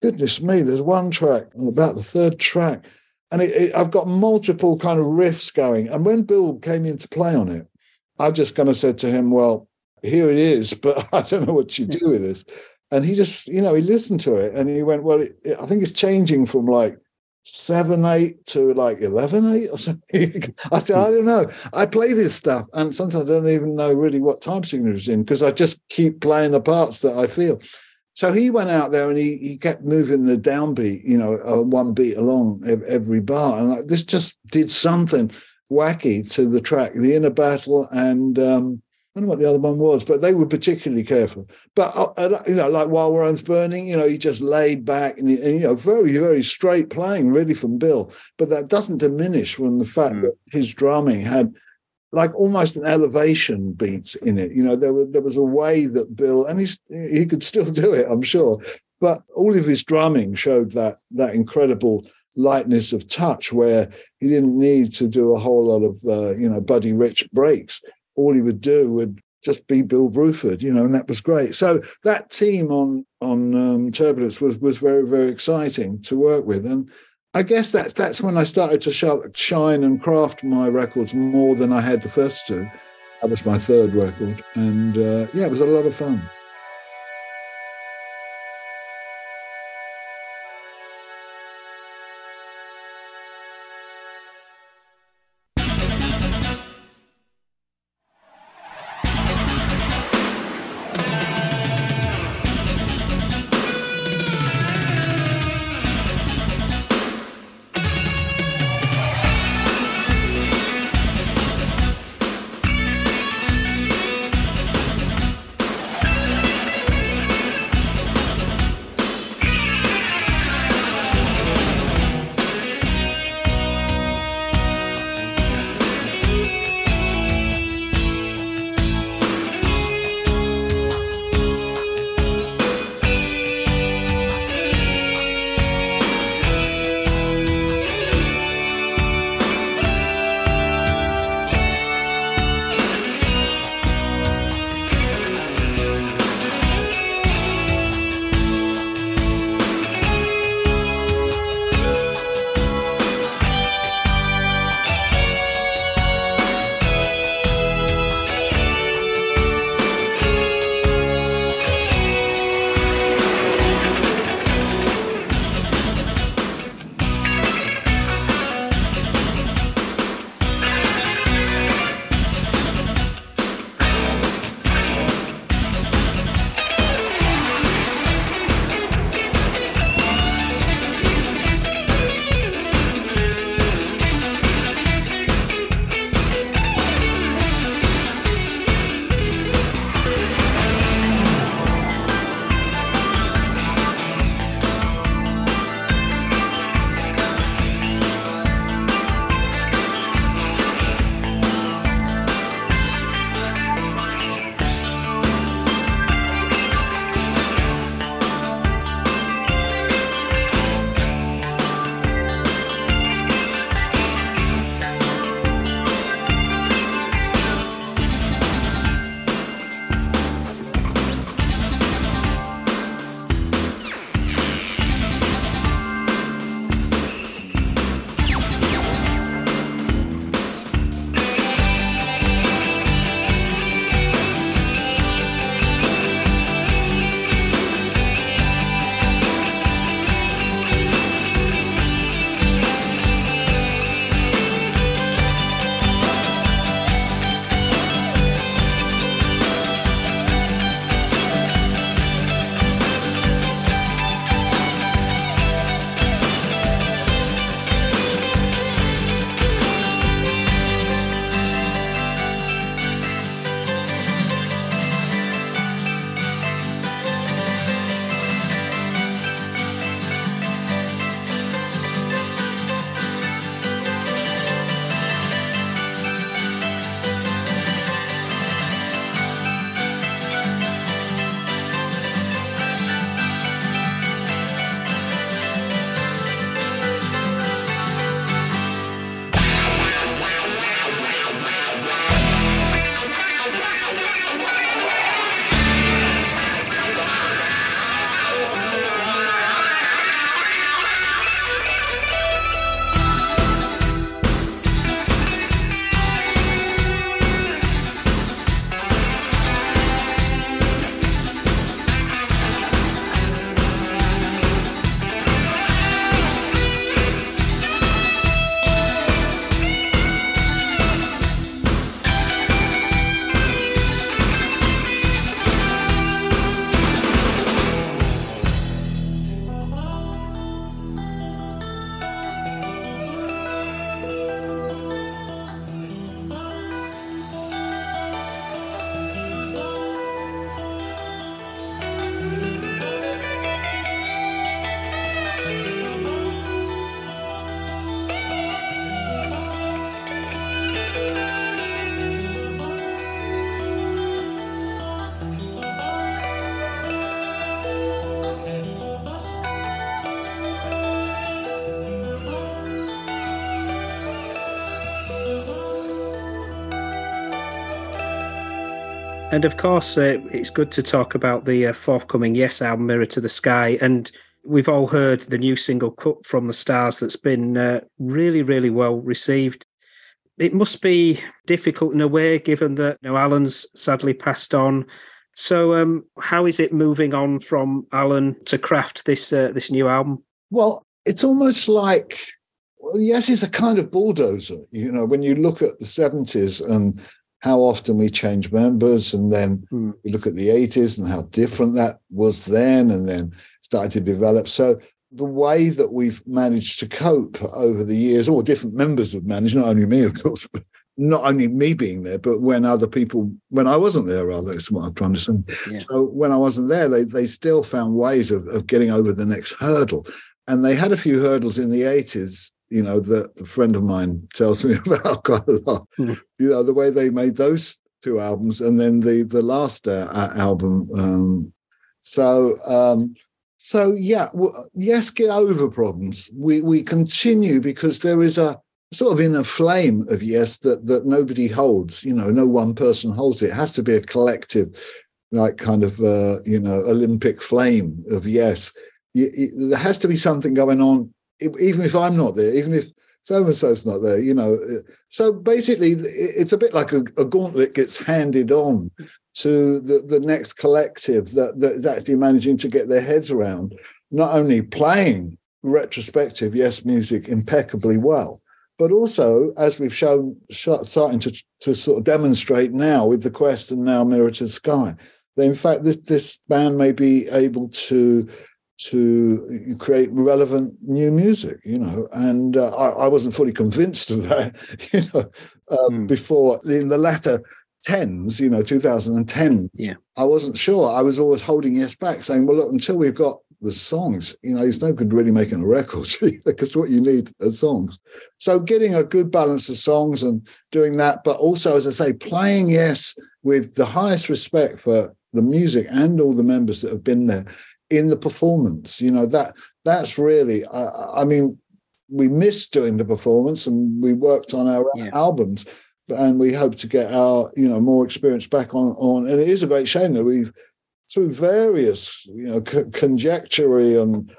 [0.02, 2.84] goodness me, there's one track, about the third track,
[3.32, 5.88] and it, it, I've got multiple kind of riffs going.
[5.88, 7.66] And when Bill came in to play on it,
[8.18, 9.68] I just kind of said to him, "Well,
[10.02, 12.44] here it is, but I don't know what you do with this."
[12.90, 15.58] And he just, you know, he listened to it and he went, "Well, it, it,
[15.60, 16.98] I think it's changing from like."
[17.42, 20.54] seven eight to like eleven eight or something.
[20.70, 21.50] I said, I don't know.
[21.72, 25.08] I play this stuff, and sometimes I don't even know really what time signature is
[25.08, 27.60] in because I just keep playing the parts that I feel.
[28.14, 31.62] So he went out there and he, he kept moving the downbeat, you know, uh,
[31.62, 35.30] one beat along every bar, and like, this just did something
[35.70, 38.82] wacky to the track, the inner battle, and um,
[39.14, 41.48] I don't know what the other one was, but they were particularly careful.
[41.74, 45.18] But uh, uh, you know, like while Rome's burning, you know, he just laid back
[45.18, 48.12] and, and you know, very very straight playing, really from Bill.
[48.38, 50.22] But that doesn't diminish from the fact Mm.
[50.22, 51.52] that his drumming had
[52.12, 54.52] like almost an elevation beats in it.
[54.52, 57.70] You know, there was there was a way that Bill, and he's he could still
[57.84, 58.62] do it, I'm sure.
[59.00, 62.06] But all of his drumming showed that that incredible
[62.36, 63.90] lightness of touch where
[64.20, 67.82] he didn't need to do a whole lot of uh, you know Buddy Rich breaks.
[68.20, 71.54] All he would do would just be Bill Bruford, you know, and that was great.
[71.54, 76.66] So that team on on um, Turbulence was was very very exciting to work with,
[76.66, 76.90] and
[77.32, 81.54] I guess that's that's when I started to sh- shine and craft my records more
[81.54, 82.68] than I had the first two.
[83.20, 86.22] That was my third record, and uh, yeah, it was a lot of fun.
[369.30, 373.06] And of course, uh, it's good to talk about the uh, forthcoming Yes album, Mirror
[373.06, 373.78] to the Sky.
[373.80, 374.10] And
[374.44, 378.70] we've all heard the new single, Cut from the Stars, that's been uh, really, really
[378.70, 379.64] well received.
[380.38, 384.86] It must be difficult in a way, given that you know, Alan's sadly passed on.
[385.36, 389.86] So, um, how is it moving on from Alan to craft this uh, this new
[389.86, 390.24] album?
[390.50, 392.18] Well, it's almost like
[392.78, 394.58] well, yes, it's a kind of bulldozer.
[394.72, 397.00] You know, when you look at the seventies and
[397.40, 399.90] how often we change members, and then Hmm.
[400.04, 403.32] we look at the eighties and how different that was then, and then
[403.62, 404.48] started to develop.
[404.48, 404.78] So
[405.12, 409.56] the way that we've managed to cope over the years, or different members have managed,
[409.56, 410.62] not only me, of course, but
[410.96, 414.70] not only me being there, but when other people, when I wasn't there, rather, is
[414.70, 415.32] what I'm trying to say.
[415.70, 415.78] Yeah.
[415.88, 419.26] So when I wasn't there, they they still found ways of, of getting over the
[419.26, 420.06] next hurdle.
[420.46, 423.82] And they had a few hurdles in the 80s, you know, that a friend of
[423.82, 425.86] mine tells me about quite a lot.
[425.96, 426.14] Hmm.
[426.38, 430.32] You know, the way they made those two albums and then the the last uh,
[430.36, 430.88] album.
[430.94, 431.52] Um,
[432.00, 433.14] so um,
[433.58, 436.30] so yeah, well, yes, get over problems.
[436.34, 438.58] We we continue because there is a
[438.92, 442.04] sort of inner flame of yes that that nobody holds.
[442.04, 443.50] You know, no one person holds it.
[443.50, 444.82] It has to be a collective,
[445.32, 448.72] like kind of uh, you know Olympic flame of yes.
[449.14, 452.74] Y- y- there has to be something going on, even if I'm not there, even
[452.74, 452.90] if
[453.22, 454.18] so and so's not there.
[454.18, 458.90] You know, Uh, so basically, it's a bit like a, a gauntlet gets handed on
[459.34, 463.74] to the, the next collective that, that is actually managing to get their heads around
[464.10, 468.40] not only playing retrospective yes music impeccably well
[468.78, 471.30] but also as we've shown starting to,
[471.60, 474.94] to sort of demonstrate now with the quest and now mirror to the sky
[475.36, 478.26] that in fact this this band may be able to
[478.84, 484.28] to create relevant new music you know and uh, I, I wasn't fully convinced of
[484.28, 484.54] that
[484.92, 485.30] you know
[485.70, 486.06] uh, Hmm.
[486.06, 487.42] before in the latter
[487.82, 489.70] tens, you know, 2010.
[489.74, 489.94] Yeah.
[490.16, 490.90] I wasn't sure.
[490.90, 494.54] I was always holding yes back, saying, well, look, until we've got the songs, you
[494.54, 496.08] know, it's no good really making a record
[496.44, 497.98] because what you need are songs.
[498.38, 502.12] So getting a good balance of songs and doing that, but also, as I say,
[502.12, 507.04] playing yes with the highest respect for the music and all the members that have
[507.04, 507.44] been there
[507.90, 509.00] in the performance.
[509.00, 511.58] You know, that that's really, I, I mean,
[512.08, 515.10] we missed doing the performance and we worked on our Yeah.
[515.12, 515.64] albums
[516.08, 519.48] and we hope to get our you know more experience back on on and it
[519.48, 520.52] is a great shame that we've
[521.12, 524.34] through various you know c- conjectury and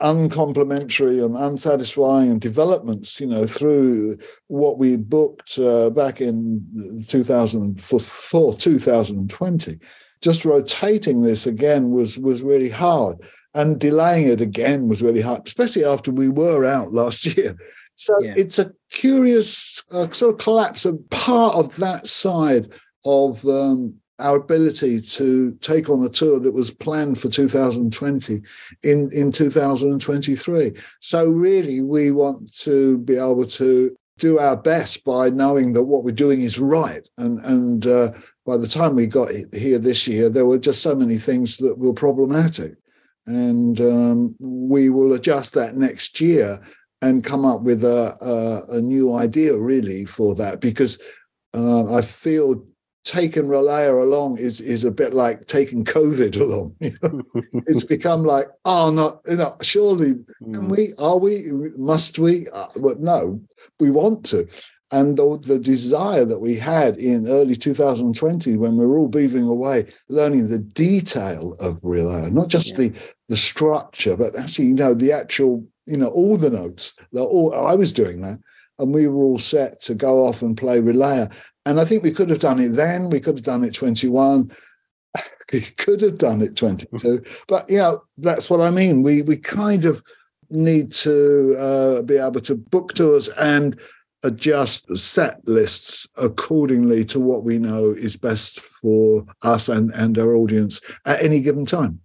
[0.00, 4.16] uncomplimentary and unsatisfying developments you know through
[4.48, 9.78] what we booked uh, back in 2004 2020
[10.22, 13.18] just rotating this again was was really hard
[13.54, 17.56] and delaying it again was really hard especially after we were out last year
[17.94, 18.34] so Yeah.
[18.36, 22.70] it's a curious uh, sort of collapse of part of that side
[23.04, 28.42] of um, our ability to take on a tour that was planned for 2020
[28.82, 30.72] in, in 2023.
[31.00, 36.04] So really, we want to be able to do our best by knowing that what
[36.04, 37.08] we're doing is right.
[37.16, 38.12] And, and uh,
[38.50, 41.78] by the time we got here this year, there were just so many things that
[41.78, 42.72] were problematic.
[43.26, 46.58] And um, we will adjust that next year
[47.00, 50.98] and come up with a, a, a new idea really for that because
[51.54, 52.66] uh, I feel
[53.04, 56.74] taking Relayer along is is a bit like taking COVID along.
[56.80, 57.22] You know?
[57.68, 60.92] it's become like, oh no, you know, surely can we?
[60.98, 61.52] Are we?
[61.76, 62.46] Must we?
[62.52, 63.40] Uh, but no,
[63.78, 64.48] we want to.
[64.92, 69.48] And the, the desire that we had in early 2020, when we were all beavering
[69.48, 72.88] away, learning the detail of Relayer, not just Yeah.
[72.88, 72.92] the
[73.28, 76.94] the structure, but actually, you know, the actual, you know, all the notes.
[77.12, 78.40] The, all, I was doing that,
[78.80, 81.32] and we were all set to go off and play Relayer.
[81.66, 83.10] And I think we could have done it then.
[83.10, 84.50] We could have done it 21.
[85.52, 87.22] we could have done it 22.
[87.48, 89.04] but you know, that's what I mean.
[89.04, 90.02] We we kind of
[90.50, 93.78] need to uh, be able to book tours and
[94.22, 100.34] adjust set lists accordingly to what we know is best for us and, and our
[100.34, 102.00] audience at any given time.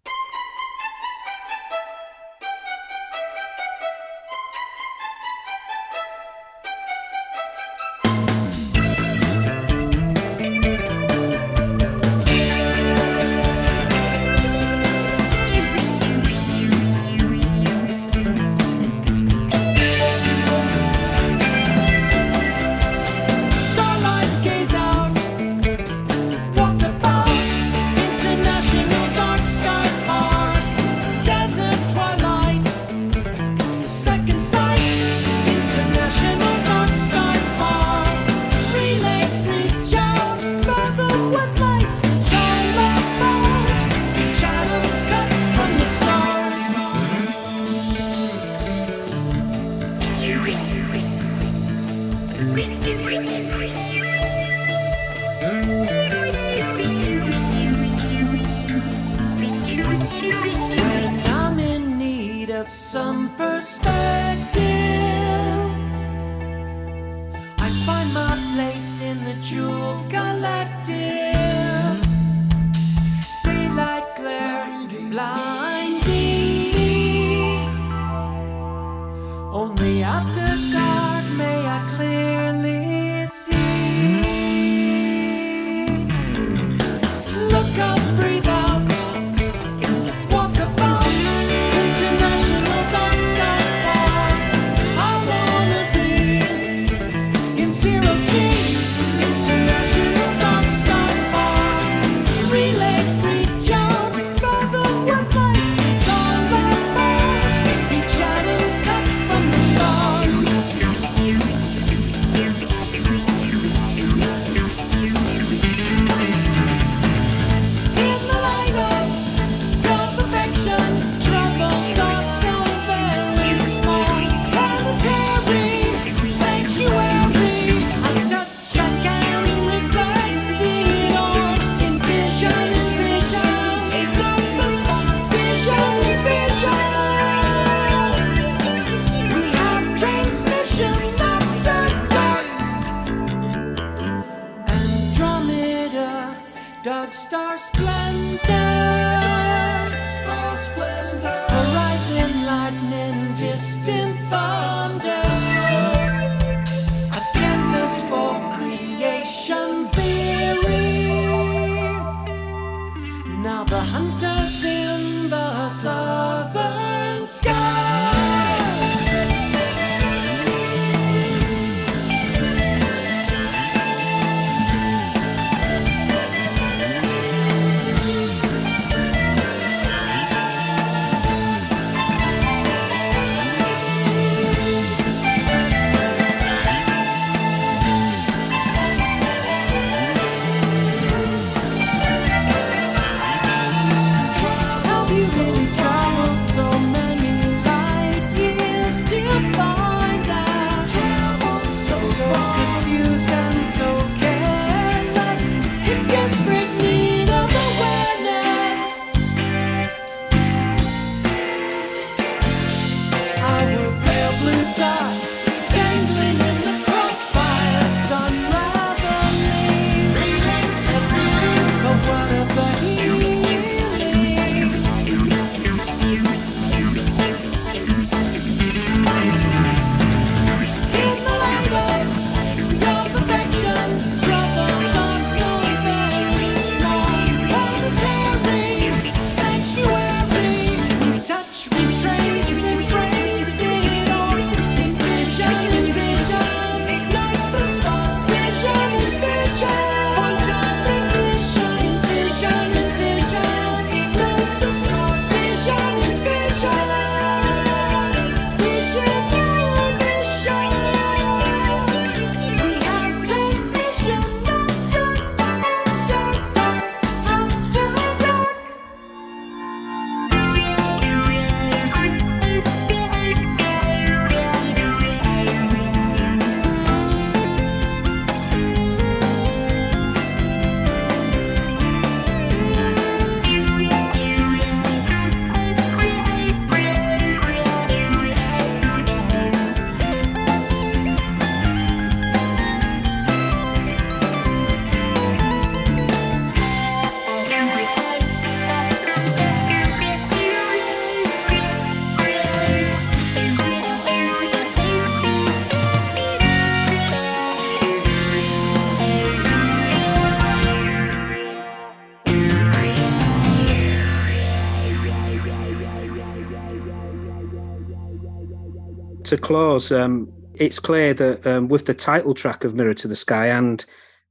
[319.26, 323.16] to close, um, it's clear that um, with the title track of Mirror to the
[323.16, 323.86] Sky and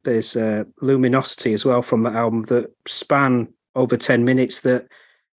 [0.05, 4.87] there's uh, Luminosity as well from the album that span over 10 minutes, that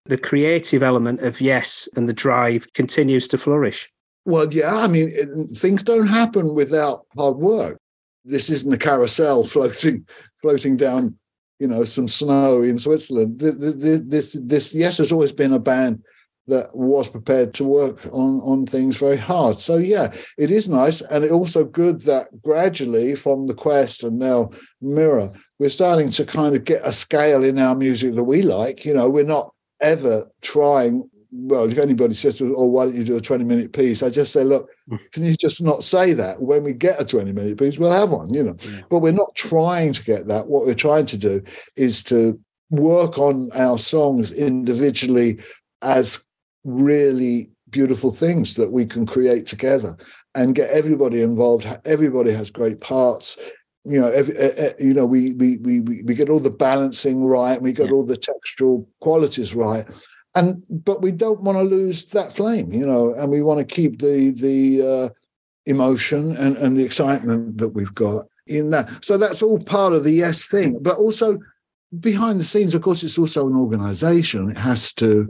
[0.06, 3.92] the creative element of Yes and the drive continues to flourish.
[4.26, 7.80] Well, yeah, I mean, it, things don't happen without hard work.
[8.24, 10.08] This isn't a carousel floating,
[10.42, 11.18] floating down,
[11.60, 13.40] you know, some snow in Switzerland.
[13.40, 16.04] The, the, the, this, this, yes, has always been a band
[16.48, 19.60] that was prepared to work on on things very hard.
[19.60, 24.20] So yeah, it is nice, and it also good that gradually from the Quest and
[24.20, 28.42] now Mirror, we're starting to kind of get a scale in our music that we
[28.42, 28.86] like.
[28.86, 31.10] You know, we're not ever trying.
[31.32, 34.44] Well, if anybody says, "Oh, why don't you do a twenty-minute piece?" I just say,
[34.44, 34.98] "Look, hmm.
[35.12, 36.42] can you just not say that?
[36.42, 38.82] When we get a twenty-minute piece, we'll have one." You know, yeah.
[38.90, 40.48] but we're not trying to get that.
[40.48, 41.42] What we're trying to do
[41.76, 42.40] is to
[42.70, 45.40] work on our songs individually
[45.82, 46.25] as
[46.66, 49.96] really beautiful things that we can create together
[50.36, 51.66] and get everybody involved.
[51.86, 53.38] Everybody has great parts.
[53.86, 56.50] You know, every, eh, eh, you know, we we we we we get all the
[56.50, 57.94] balancing right, and we get Yeah.
[57.94, 59.86] all the textural qualities right,
[60.34, 63.66] and but we don't want to lose that flame, you know, and we want to
[63.66, 65.10] keep the the uh,
[65.68, 68.90] emotion and and the excitement that we've got in that.
[69.04, 71.38] So that's all part of the yes thing, but also
[72.00, 74.50] behind the scenes, of course, it's also an organization.
[74.50, 75.30] It has to,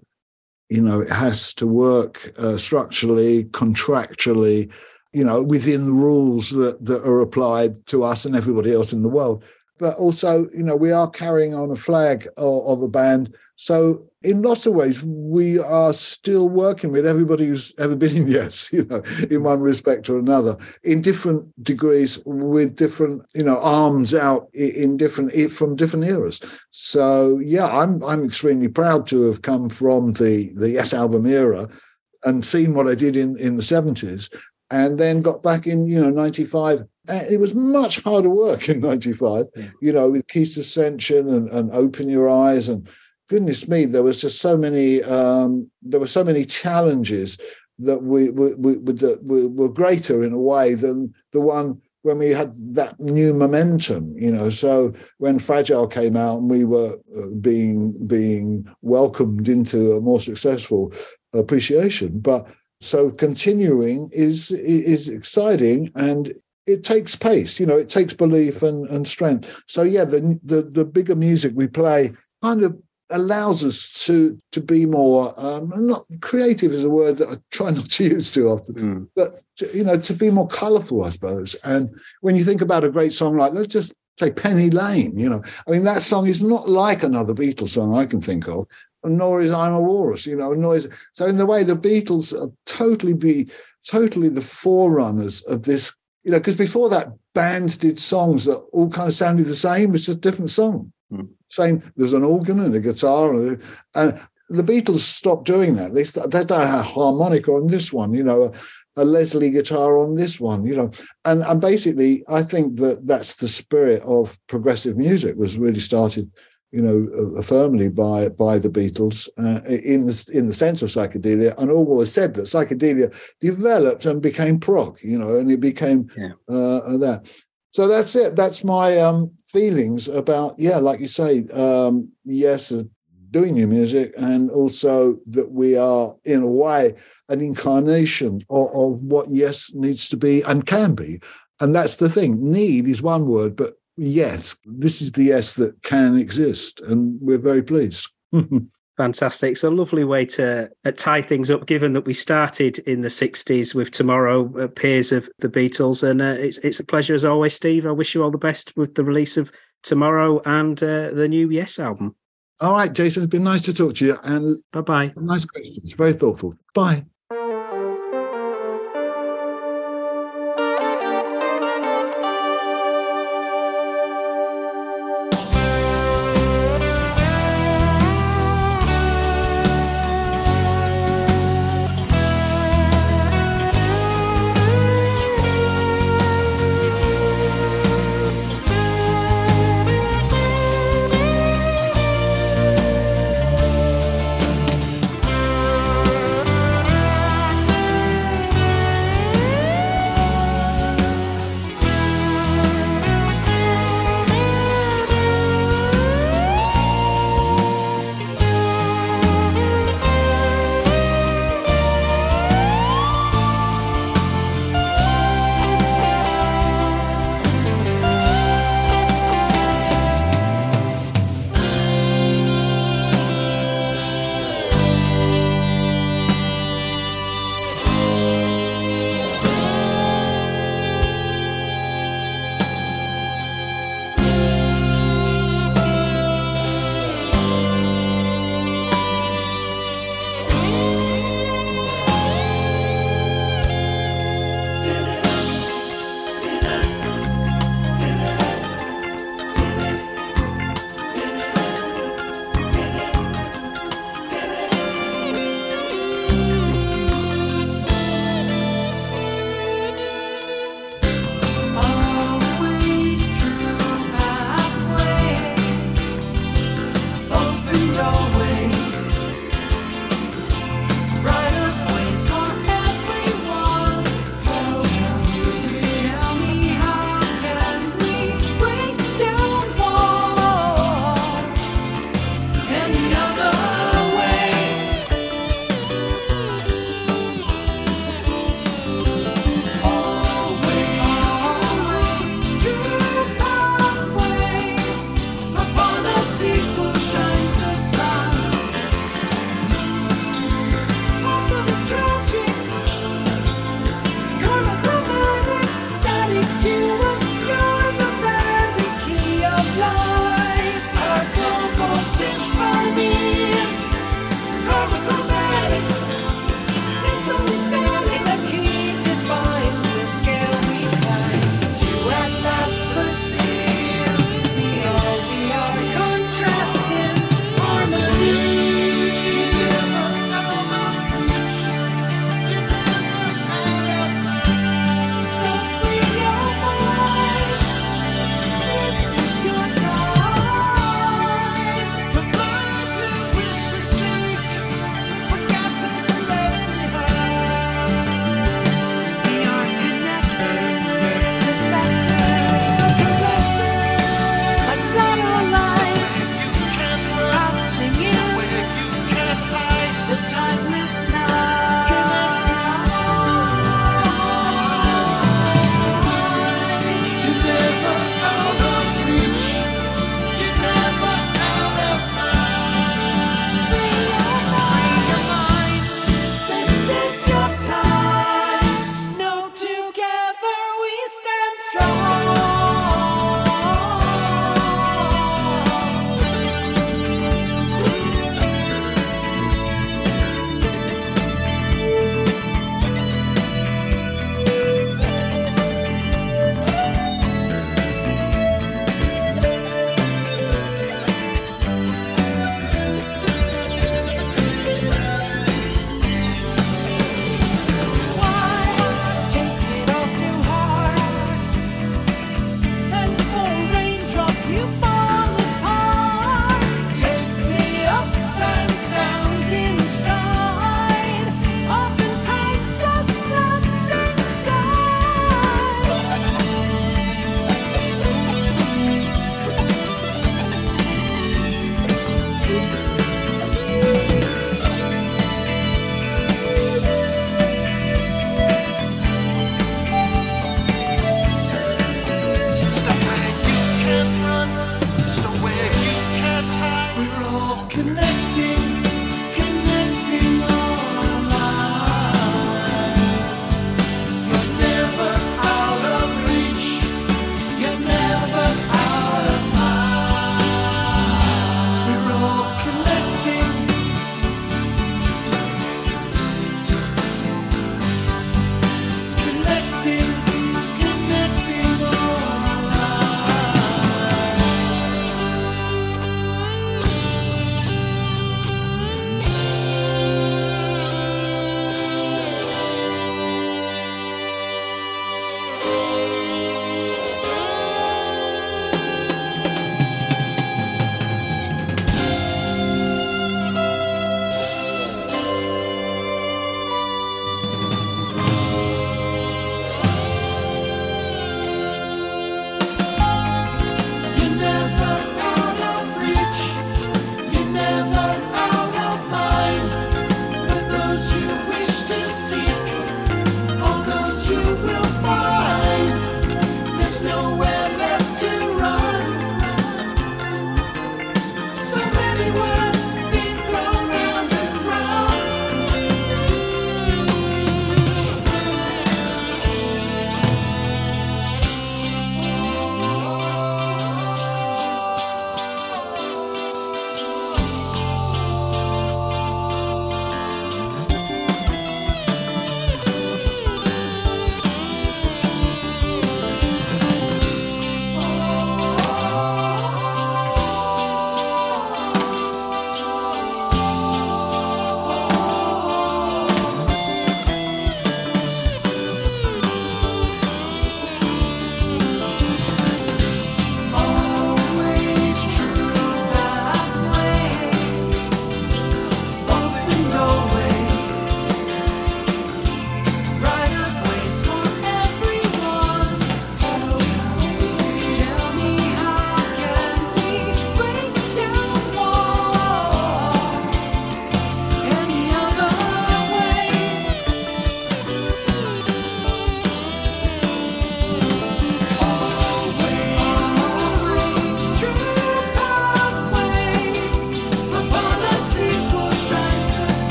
[0.69, 4.71] you know, it has to work uh, structurally, contractually,
[5.13, 9.03] you know, within the rules that, that are applied to us and everybody else in
[9.03, 9.43] the world.
[9.77, 13.35] But also, you know, we are carrying on a flag of, of a band.
[13.57, 18.27] So in lots of ways, we are still working with everybody who's ever been in
[18.27, 23.57] Yes, you know, in one respect or another, in different degrees, with different, you know,
[23.59, 26.39] arms out in different from different eras.
[26.71, 31.69] So yeah, I'm I'm extremely proud to have come from the the Yes album era
[32.25, 34.29] and seen what I did in in the 70s
[34.71, 36.83] and then got back in, you know, 95.
[37.07, 39.65] Eh, it was much harder work in 95, Yeah.
[39.79, 42.67] you know, with Keys to Ascension and, and Open Your Eyes.
[42.67, 42.89] And
[43.29, 47.37] goodness me, there was just so many, um, there were so many challenges
[47.79, 52.19] that we, we, we, that were, were greater in a way than the one when
[52.19, 54.51] we had that new momentum, you know.
[54.51, 60.19] So when Fragile came out and we were uh, being being welcomed into a more
[60.19, 60.93] successful
[61.33, 62.47] appreciation, but
[62.79, 66.31] so continuing is is exciting and
[66.67, 70.63] it takes pace you know it takes belief and, and strength so yeah the, the
[70.63, 72.11] the bigger music we play
[72.41, 72.77] kind of
[73.11, 77.69] allows us to to be more um not creative is a word that i try
[77.71, 79.07] not to use too often Mm.
[79.15, 81.89] but to, you know to be more colorful i suppose and
[82.21, 85.41] when you think about a great song like let's just say penny lane you know
[85.67, 88.65] i mean that song is not like another beatles song i can think of
[89.03, 92.33] nor is i'm a walrus you know nor is so in the way the beatles
[92.33, 93.47] are totally be
[93.87, 95.93] totally the forerunners of this
[96.23, 99.93] you know because before that bands did songs that all kind of sounded the same
[99.93, 100.91] it's just different song
[101.49, 103.61] Same there's an organ and a guitar and,
[103.95, 104.19] and
[104.49, 105.93] the beatles stopped doing that.
[105.93, 108.51] They they don't have harmonica on this one you know a,
[109.01, 110.91] a leslie guitar on this one you know.
[111.25, 116.31] And and basically i think that that's the spirit of progressive music was really started
[116.71, 120.89] you know uh, firmly by by the beatles uh, in the in the sense of
[120.89, 121.55] psychedelia.
[121.57, 126.33] And always said that psychedelia developed and became prog you know and it became Yeah.
[126.49, 127.31] uh, that.
[127.71, 128.35] So that's it.
[128.35, 132.73] That's my um feelings about yeah like you say um yes
[133.31, 136.93] doing new music and also that we are in a way
[137.29, 141.19] an incarnation of, of what yes needs to be and can be.
[141.59, 142.51] And that's the thing.
[142.51, 147.37] Need is one word but yes this is the yes that can exist and we're
[147.37, 148.09] very pleased
[148.97, 149.51] Fantastic.
[149.51, 153.09] It's a lovely way to uh, tie things up, given that we started in the
[153.09, 156.01] 60s with Tomorrow, uh, peers of the Beatles.
[156.07, 157.85] And uh, it's, it's a pleasure as always, Steve.
[157.85, 159.51] I wish you all the best with the release of
[159.83, 162.15] Tomorrow and uh, the new Yes album.
[162.61, 165.13] all right jason it's been nice to talk to you and Bye bye.
[165.17, 167.05] nice questions very thoughtful bye